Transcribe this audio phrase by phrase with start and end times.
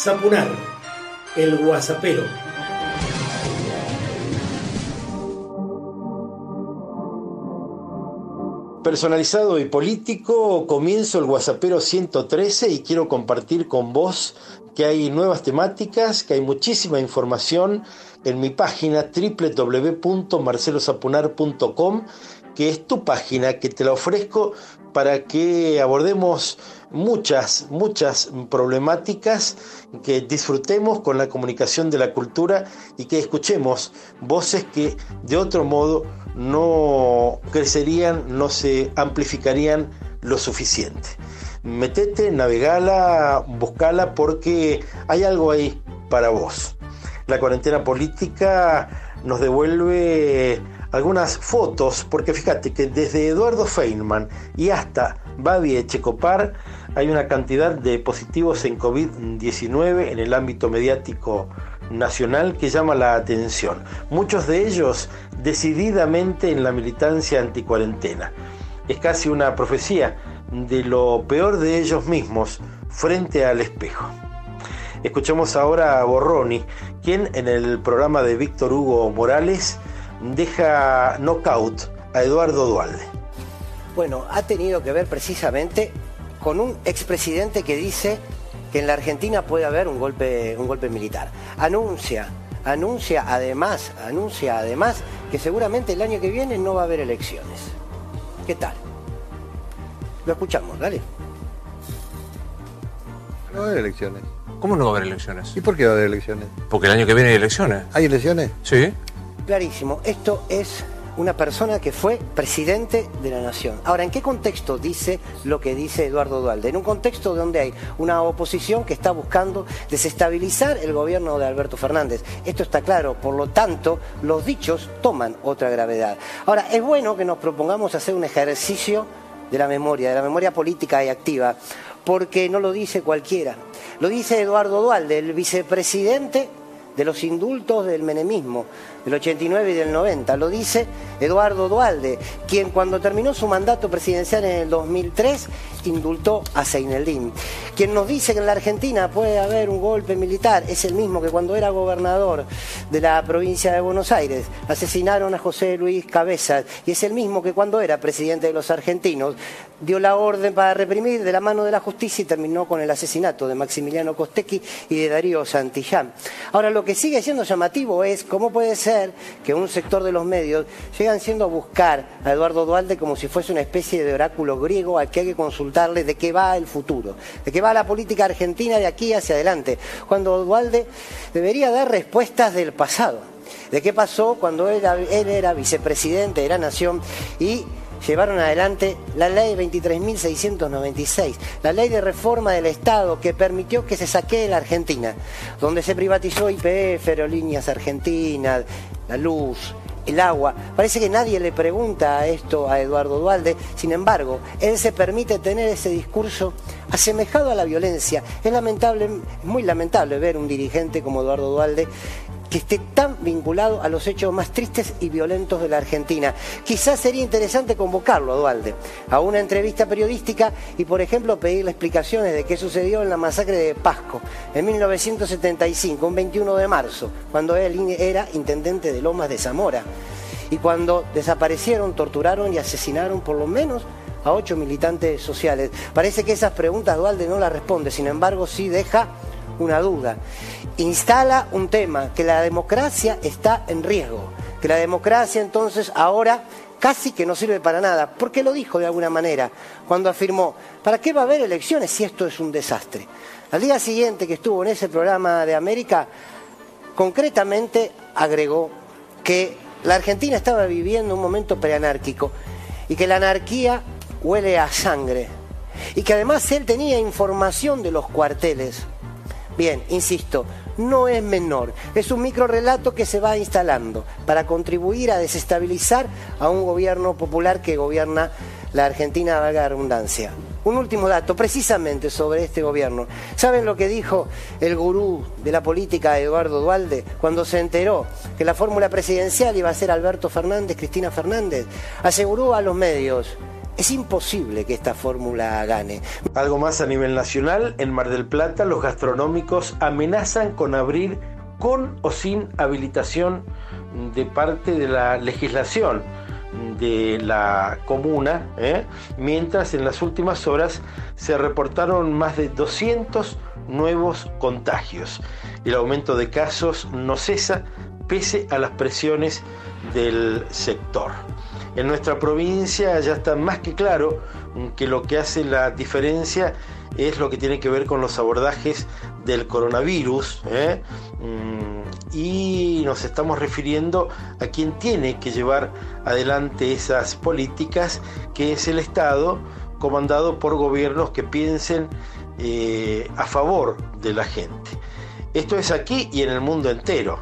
[0.00, 0.46] Zapunar,
[1.34, 2.22] el guasapero.
[8.84, 14.36] Personalizado y político, comienzo el Guasapero 113 y quiero compartir con vos
[14.76, 17.82] que hay nuevas temáticas, que hay muchísima información
[18.22, 22.04] en mi página www.marcelosapunar.com,
[22.54, 24.52] que es tu página que te la ofrezco
[24.92, 26.58] para que abordemos
[26.90, 29.56] muchas, muchas problemáticas,
[30.02, 32.64] que disfrutemos con la comunicación de la cultura
[32.96, 36.04] y que escuchemos voces que de otro modo
[36.34, 39.90] no crecerían, no se amplificarían
[40.20, 41.08] lo suficiente.
[41.62, 46.76] Metete, navegala, buscala porque hay algo ahí para vos.
[47.26, 48.88] La cuarentena política
[49.24, 56.54] nos devuelve algunas fotos, porque fíjate que desde Eduardo Feynman y hasta Babi Echecopar
[56.94, 61.48] hay una cantidad de positivos en COVID-19 en el ámbito mediático
[61.90, 63.82] nacional que llama la atención.
[64.10, 65.08] Muchos de ellos
[65.42, 68.32] decididamente en la militancia anticuarentena.
[68.88, 70.16] Es casi una profecía
[70.50, 74.08] de lo peor de ellos mismos frente al espejo.
[75.02, 76.64] Escuchemos ahora a Borroni,
[77.02, 79.78] quien en el programa de Víctor Hugo Morales
[80.20, 83.02] deja knockout a Eduardo Dualde.
[83.94, 85.92] Bueno, ha tenido que ver precisamente
[86.42, 88.18] con un expresidente que dice
[88.72, 91.30] que en la Argentina puede haber un golpe, un golpe militar.
[91.58, 92.28] Anuncia,
[92.64, 97.60] anuncia además, anuncia además que seguramente el año que viene no va a haber elecciones.
[98.46, 98.74] ¿Qué tal?
[100.26, 101.00] Lo escuchamos, dale.
[103.52, 104.22] No va a haber elecciones.
[104.60, 105.56] ¿Cómo no va a haber elecciones?
[105.56, 106.46] ¿Y por qué va a haber elecciones?
[106.68, 107.84] Porque el año que viene hay elecciones.
[107.92, 108.50] ¿Hay elecciones?
[108.62, 108.92] Sí.
[109.48, 110.84] Clarísimo, esto es
[111.16, 113.80] una persona que fue presidente de la nación.
[113.86, 116.68] Ahora, ¿en qué contexto dice lo que dice Eduardo Dualde?
[116.68, 121.78] En un contexto donde hay una oposición que está buscando desestabilizar el gobierno de Alberto
[121.78, 122.22] Fernández.
[122.44, 126.18] Esto está claro, por lo tanto, los dichos toman otra gravedad.
[126.44, 129.06] Ahora, es bueno que nos propongamos hacer un ejercicio
[129.50, 131.56] de la memoria, de la memoria política y activa,
[132.04, 133.56] porque no lo dice cualquiera.
[134.00, 136.50] Lo dice Eduardo Dualde, el vicepresidente
[136.98, 138.66] de los indultos del menemismo,
[139.04, 140.36] del 89 y del 90.
[140.36, 140.86] Lo dice
[141.20, 145.48] Eduardo Dualde, quien cuando terminó su mandato presidencial en el 2003
[145.84, 147.32] indultó a Seineldín.
[147.76, 151.20] Quien nos dice que en la Argentina puede haber un golpe militar es el mismo
[151.22, 152.44] que cuando era gobernador
[152.90, 157.42] de la provincia de Buenos Aires asesinaron a José Luis Cabezas y es el mismo
[157.42, 159.36] que cuando era presidente de los argentinos
[159.80, 162.90] dio la orden para reprimir de la mano de la justicia y terminó con el
[162.90, 166.12] asesinato de Maximiliano Costecchi y de Darío Santillán.
[166.52, 168.87] Ahora, lo que sigue siendo llamativo es cómo puede ser
[169.44, 170.66] que un sector de los medios
[170.98, 174.98] llegan siendo a buscar a Eduardo Dualde como si fuese una especie de oráculo griego
[174.98, 178.24] al que hay que consultarle de qué va el futuro, de qué va la política
[178.26, 180.86] argentina de aquí hacia adelante, cuando Dualde
[181.32, 183.20] debería dar respuestas del pasado,
[183.70, 184.82] de qué pasó cuando él
[185.28, 187.00] era vicepresidente de la Nación
[187.38, 187.64] y
[188.06, 194.06] llevaron adelante la ley 23.696, la ley de reforma del Estado que permitió que se
[194.06, 195.14] saquee la Argentina,
[195.60, 198.64] donde se privatizó IPF, Aerolíneas Argentinas,
[199.08, 199.74] la luz,
[200.06, 200.54] el agua.
[200.74, 205.68] Parece que nadie le pregunta esto a Eduardo Dualde, sin embargo, él se permite tener
[205.68, 206.52] ese discurso
[206.90, 208.22] asemejado a la violencia.
[208.42, 211.86] Es lamentable, es muy lamentable ver un dirigente como Eduardo Dualde
[212.50, 216.34] que esté tan vinculado a los hechos más tristes y violentos de la Argentina.
[216.64, 218.74] Quizás sería interesante convocarlo Dualde
[219.10, 223.56] a una entrevista periodística y, por ejemplo, pedirle explicaciones de qué sucedió en la masacre
[223.56, 224.20] de Pasco
[224.54, 229.82] en 1975, un 21 de marzo, cuando él era intendente de Lomas de Zamora
[230.50, 233.82] y cuando desaparecieron, torturaron y asesinaron por lo menos
[234.24, 235.70] a ocho militantes sociales.
[235.94, 239.08] Parece que esas preguntas Dualde no las responde, sin embargo sí deja
[239.58, 240.16] una duda.
[240.76, 244.30] Instala un tema, que la democracia está en riesgo,
[244.60, 246.44] que la democracia entonces ahora
[246.78, 249.50] casi que no sirve para nada, porque lo dijo de alguna manera
[249.86, 253.06] cuando afirmó, ¿para qué va a haber elecciones si esto es un desastre?
[253.50, 256.06] Al día siguiente que estuvo en ese programa de América,
[256.94, 258.70] concretamente agregó
[259.24, 262.30] que la Argentina estaba viviendo un momento preanárquico
[262.88, 263.82] y que la anarquía
[264.22, 265.28] huele a sangre
[265.94, 268.82] y que además él tenía información de los cuarteles
[269.58, 270.46] Bien, insisto,
[270.76, 276.06] no es menor, es un micro relato que se va instalando para contribuir a desestabilizar
[276.38, 278.30] a un gobierno popular que gobierna
[278.72, 280.30] la Argentina, valga la redundancia.
[280.62, 283.08] Un último dato, precisamente sobre este gobierno.
[283.34, 284.28] ¿Saben lo que dijo
[284.60, 288.06] el gurú de la política, Eduardo Dualde, cuando se enteró
[288.36, 291.66] que la fórmula presidencial iba a ser Alberto Fernández, Cristina Fernández?
[292.04, 293.36] Aseguró a los medios,
[293.78, 296.02] Es imposible que esta fórmula gane.
[296.34, 301.20] Algo más a nivel nacional, en Mar del Plata los gastronómicos amenazan con abrir
[301.60, 303.44] con o sin habilitación
[304.16, 306.02] de parte de la legislación
[306.80, 308.84] de la comuna, ¿eh?
[309.16, 310.82] mientras en las últimas horas
[311.14, 313.38] se reportaron más de 200
[313.68, 315.20] nuevos contagios.
[315.64, 317.62] El aumento de casos no cesa
[318.08, 319.44] pese a las presiones
[319.94, 321.12] del sector.
[321.78, 324.18] En nuestra provincia ya está más que claro
[324.74, 326.54] que lo que hace la diferencia
[326.96, 328.88] es lo que tiene que ver con los abordajes
[329.24, 330.42] del coronavirus.
[330.46, 330.82] ¿eh?
[331.20, 334.08] Mm, y nos estamos refiriendo
[334.40, 335.72] a quien tiene que llevar
[336.04, 338.02] adelante esas políticas,
[338.34, 339.38] que es el Estado,
[339.78, 341.86] comandado por gobiernos que piensen
[342.40, 344.72] eh, a favor de la gente.
[345.32, 347.20] Esto es aquí y en el mundo entero.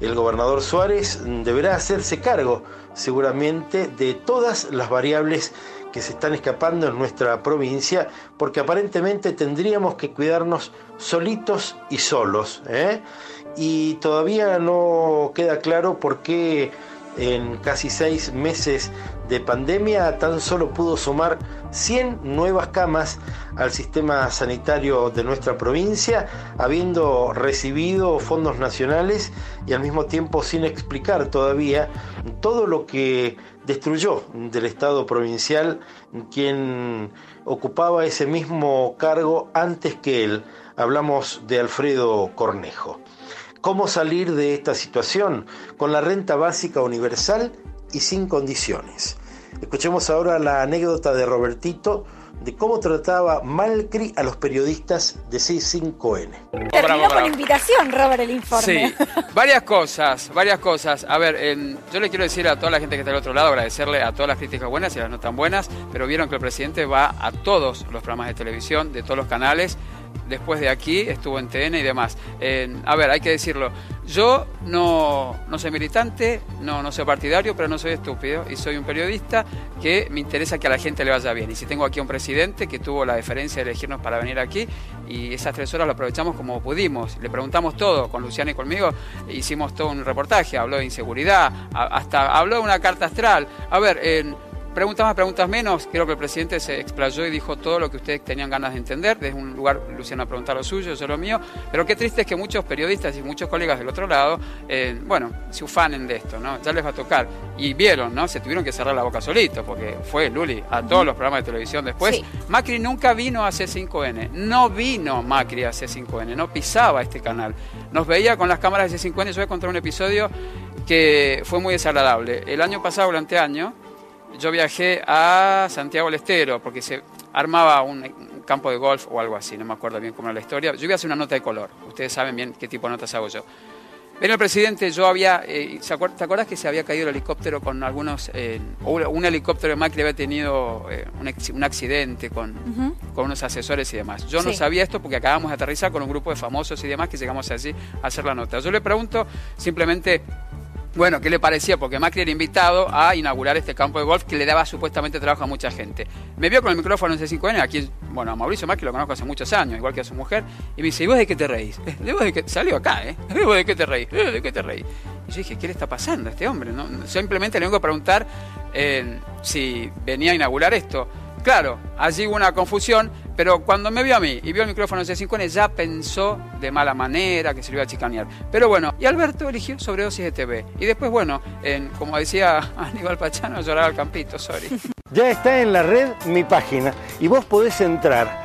[0.00, 2.62] El gobernador Suárez deberá hacerse cargo
[2.98, 5.52] seguramente de todas las variables
[5.92, 12.62] que se están escapando en nuestra provincia, porque aparentemente tendríamos que cuidarnos solitos y solos.
[12.68, 13.00] ¿eh?
[13.56, 16.70] Y todavía no queda claro por qué
[17.18, 18.90] en casi seis meses
[19.28, 21.38] de pandemia tan solo pudo sumar
[21.70, 23.18] 100 nuevas camas
[23.56, 26.26] al sistema sanitario de nuestra provincia,
[26.56, 29.32] habiendo recibido fondos nacionales
[29.66, 31.88] y al mismo tiempo sin explicar todavía
[32.40, 33.36] todo lo que
[33.66, 35.80] destruyó del Estado provincial
[36.30, 37.10] quien
[37.44, 40.44] ocupaba ese mismo cargo antes que él.
[40.76, 43.00] Hablamos de Alfredo Cornejo.
[43.60, 45.46] ¿Cómo salir de esta situación?
[45.76, 47.52] Con la renta básica universal
[47.92, 49.16] y sin condiciones.
[49.60, 52.04] Escuchemos ahora la anécdota de Robertito
[52.40, 56.70] de cómo trataba Malcri a los periodistas de C5N.
[56.70, 58.62] Terminó con invitación, Robert, el informe.
[58.64, 58.94] Sí,
[59.34, 61.04] varias cosas, varias cosas.
[61.08, 63.48] A ver, yo le quiero decir a toda la gente que está del otro lado,
[63.48, 66.40] agradecerle a todas las críticas buenas y las no tan buenas, pero vieron que el
[66.40, 69.76] presidente va a todos los programas de televisión, de todos los canales,
[70.28, 72.16] después de aquí estuvo en TN y demás.
[72.84, 73.70] a ver, hay que decirlo.
[74.06, 78.78] Yo no, no soy militante, no, no soy partidario, pero no soy estúpido y soy
[78.78, 79.44] un periodista
[79.82, 81.50] que me interesa que a la gente le vaya bien.
[81.50, 84.66] Y si tengo aquí un presidente que tuvo la deferencia de elegirnos para venir aquí
[85.06, 87.18] y esas tres horas lo aprovechamos como pudimos.
[87.18, 88.90] Le preguntamos todo, con Luciana y conmigo
[89.28, 93.46] hicimos todo un reportaje, habló de inseguridad, hasta habló de una carta astral.
[93.70, 94.36] A ver, en
[94.78, 97.96] preguntas más, preguntas menos, creo que el presidente se explayó y dijo todo lo que
[97.96, 99.18] ustedes tenían ganas de entender.
[99.18, 101.40] Desde un lugar, Luciano a preguntar lo suyo, yo lo mío.
[101.72, 104.38] Pero qué triste es que muchos periodistas y muchos colegas del otro lado,
[104.68, 106.62] eh, bueno, se ufanen de esto, ¿no?
[106.62, 107.26] Ya les va a tocar.
[107.56, 108.28] Y vieron, ¿no?
[108.28, 111.46] Se tuvieron que cerrar la boca solito, porque fue Luli a todos los programas de
[111.46, 112.22] televisión después.
[112.46, 117.52] Macri nunca vino a C5N, no vino Macri a C5N, no pisaba este canal.
[117.90, 120.30] Nos veía con las cámaras de C5N, yo voy a contar un episodio
[120.86, 122.44] que fue muy desagradable.
[122.46, 123.74] El año pasado, durante año,
[124.38, 127.02] yo viajé a Santiago del Estero porque se
[127.32, 130.40] armaba un, campo de golf o algo así, no me acuerdo bien cómo era la
[130.40, 130.74] historia.
[130.74, 133.14] Yo iba a hacer una nota de color, ustedes saben bien qué tipo de notas
[133.14, 133.44] hago yo.
[134.20, 137.84] Ven el presidente, yo había, eh, ¿te acuerdas que se había caído el helicóptero con
[137.84, 141.06] algunos, eh, un helicóptero de Macri había tenido eh,
[141.52, 144.26] un, accidente con, con unos asesores y demás?
[144.26, 147.08] Yo no sabía esto porque acabamos de aterrizar con un grupo de famosos y demás
[147.08, 147.72] que llegamos allí
[148.02, 148.58] a hacer la nota.
[148.58, 149.24] Yo le pregunto
[149.56, 150.22] simplemente
[150.98, 151.76] bueno, ¿qué le parecía?
[151.76, 155.44] Porque Macri era invitado a inaugurar este campo de golf que le daba supuestamente trabajo
[155.44, 156.06] a mucha gente.
[156.36, 159.24] Me vio con el micrófono en C5N, aquí, bueno, a Mauricio Macri lo conozco hace
[159.24, 160.42] muchos años, igual que a su mujer,
[160.76, 161.80] y me dice, ¿y vos de qué te reís?
[162.00, 162.42] ¿De vos de qué?
[162.48, 163.16] Salió acá, ¿eh?
[163.32, 164.10] ¿De vos de qué te reís?
[164.10, 164.84] ¿De qué te reís?
[165.28, 166.72] Y yo dije, ¿qué le está pasando a este hombre?
[166.72, 166.86] ¿No?
[167.06, 168.26] Simplemente le vengo a preguntar
[168.74, 171.08] eh, si venía a inaugurar esto.
[171.42, 175.04] Claro, allí hubo una confusión, pero cuando me vio a mí y vio el micrófono
[175.04, 178.26] de C5N ya pensó de mala manera que se iba a chicanear.
[178.50, 180.64] Pero bueno, y Alberto eligió sobredosis de TV.
[180.78, 184.68] Y después, bueno, en, como decía Aníbal Pachano, lloraba al campito, sorry.
[185.10, 188.44] Ya está en la red mi página y vos podés entrar,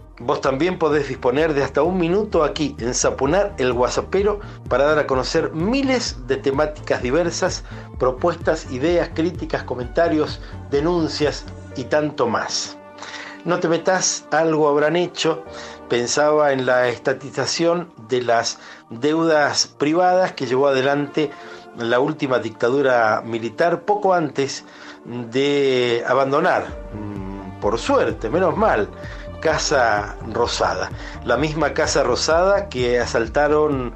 [0.23, 4.99] Vos también podés disponer de hasta un minuto aquí en Sapunar el Guasapero para dar
[4.99, 7.63] a conocer miles de temáticas diversas,
[7.97, 11.43] propuestas, ideas, críticas, comentarios, denuncias
[11.75, 12.77] y tanto más.
[13.45, 15.43] No te metas, algo habrán hecho.
[15.89, 18.59] Pensaba en la estatización de las
[18.91, 21.31] deudas privadas que llevó adelante
[21.77, 24.65] la última dictadura militar poco antes
[25.05, 28.87] de abandonar, mm, por suerte, menos mal,
[29.41, 30.89] Casa Rosada.
[31.25, 33.93] La misma Casa Rosada que asaltaron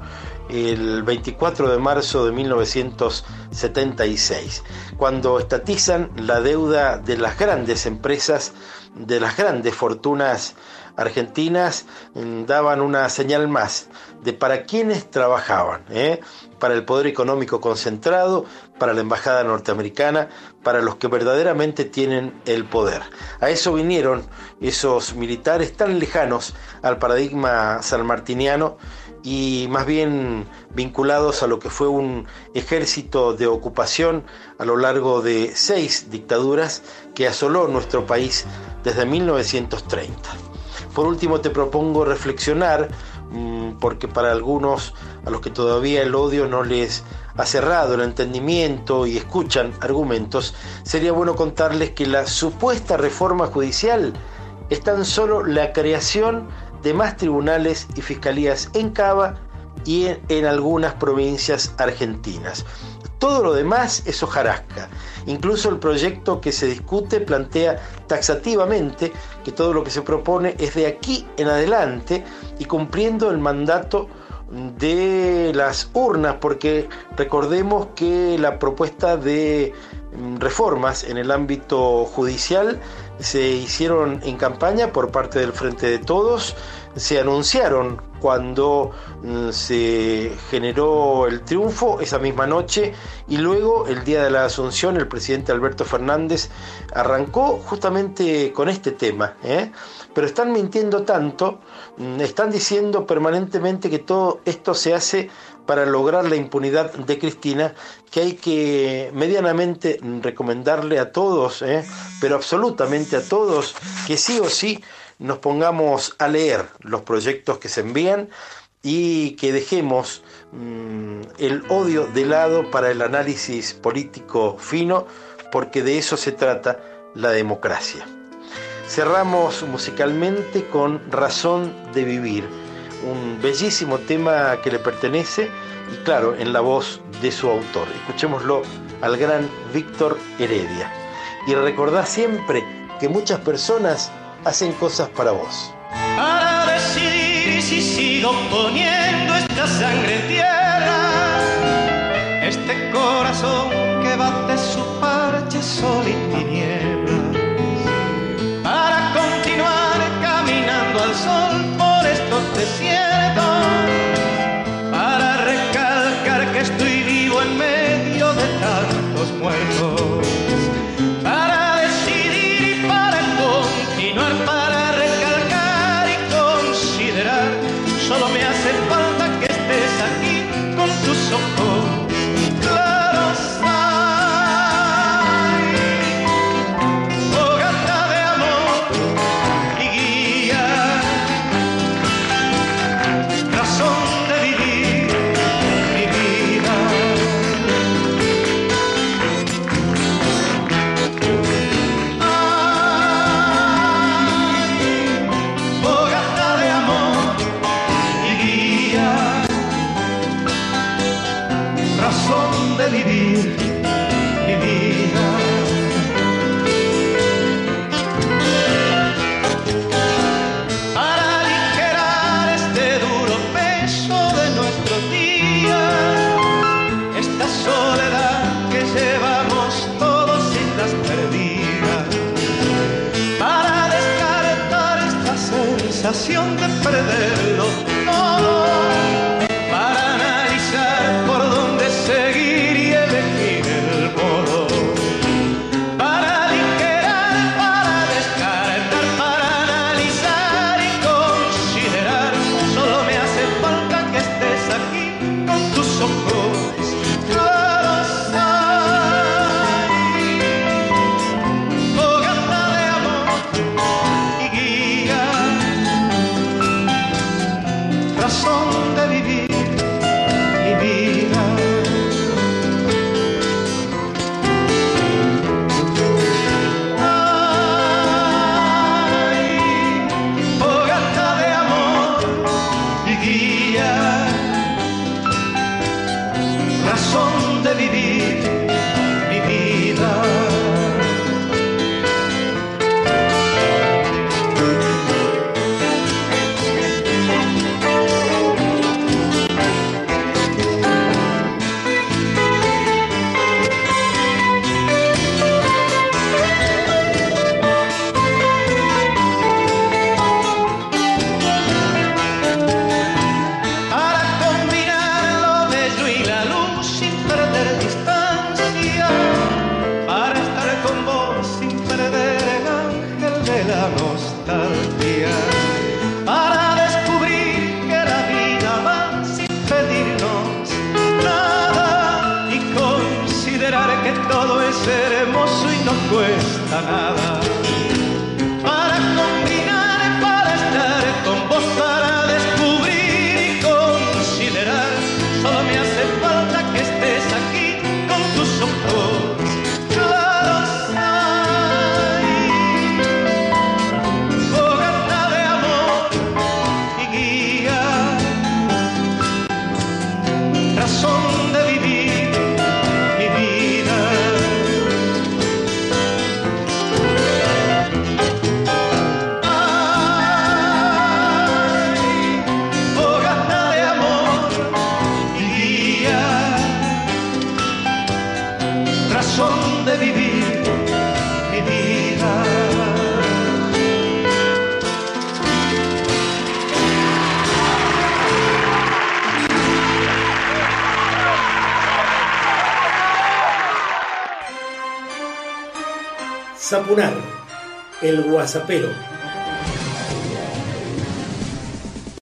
[0.48, 4.64] el 24 de marzo de 1976,
[4.96, 8.52] cuando estatizan la deuda de las grandes empresas,
[8.94, 10.54] de las grandes fortunas
[10.96, 11.84] argentinas,
[12.14, 13.88] mm, daban una señal más
[14.22, 16.20] de para quienes trabajaban, ¿eh?
[16.58, 18.46] para el poder económico concentrado,
[18.78, 20.28] para la embajada norteamericana,
[20.62, 23.02] para los que verdaderamente tienen el poder.
[23.40, 24.22] A eso vinieron
[24.60, 28.78] esos militares tan lejanos al paradigma sanmartiniano
[29.22, 34.24] y más bien vinculados a lo que fue un ejército de ocupación
[34.58, 36.82] a lo largo de seis dictaduras
[37.14, 38.44] que asoló nuestro país
[38.84, 40.16] desde 1930.
[40.94, 42.88] Por último te propongo reflexionar,
[43.30, 44.94] mm, porque para algunos
[45.26, 47.04] a los que todavía el odio no les
[47.36, 50.54] ha cerrado el entendimiento y escuchan argumentos,
[50.84, 54.14] sería bueno contarles que la supuesta reforma judicial
[54.70, 56.48] es tan solo la creación
[56.86, 59.34] de más tribunales y fiscalías en Cava
[59.84, 62.64] y en, algunas provincias argentinas.
[63.18, 64.88] Todo lo demás es hojarasca.
[65.26, 69.12] Incluso el proyecto que se discute plantea taxativamente
[69.44, 72.22] que todo lo que se propone es de aquí en adelante
[72.60, 74.06] y cumpliendo el mandato
[74.78, 79.72] de las urnas, porque recordemos que la propuesta de
[80.16, 82.80] mm, reformas en el ámbito judicial
[83.18, 86.54] se hicieron en campaña por parte del Frente de Todos,
[86.96, 88.92] se anunciaron cuando
[89.22, 92.94] mm, se generó el triunfo esa misma noche
[93.28, 96.48] y luego el día de la Asunción el presidente Alberto Fernández
[96.94, 99.34] arrancó justamente con este tema.
[99.44, 99.70] ¿eh?
[100.14, 101.60] Pero están mintiendo tanto,
[101.98, 105.30] mm, están diciendo permanentemente que todo esto se hace
[105.66, 107.74] para lograr la impunidad de Cristina,
[108.10, 111.84] que hay que medianamente recomendarle a todos, ¿eh?
[112.20, 113.74] pero absolutamente a todos,
[114.06, 114.82] que sí o sí
[115.18, 118.28] nos pongamos a leer los proyectos que se envían
[118.82, 125.06] y que dejemos mm, el odio de lado para el análisis político fino,
[125.50, 126.80] porque de eso se trata
[127.14, 128.06] la democracia.
[128.88, 132.44] Cerramos musicalmente con Razón de Vivir,
[133.06, 135.50] un bellísimo tema que le pertenece
[135.92, 137.86] y claro, en la voz de su autor.
[138.02, 138.62] Escuchémoslo
[139.00, 140.92] al gran Víctor Heredia.
[141.46, 142.64] Y recordad siempre
[142.98, 144.10] que muchas personas
[144.44, 145.72] hacen cosas para vos.
[146.16, 150.55] Para decidir si sigo poniendo esta sangre tierra,
[236.28, 237.95] de perderlo
[336.68, 337.15] Satanás.
[396.68, 397.14] Zapunar,
[398.02, 398.88] el guasapero.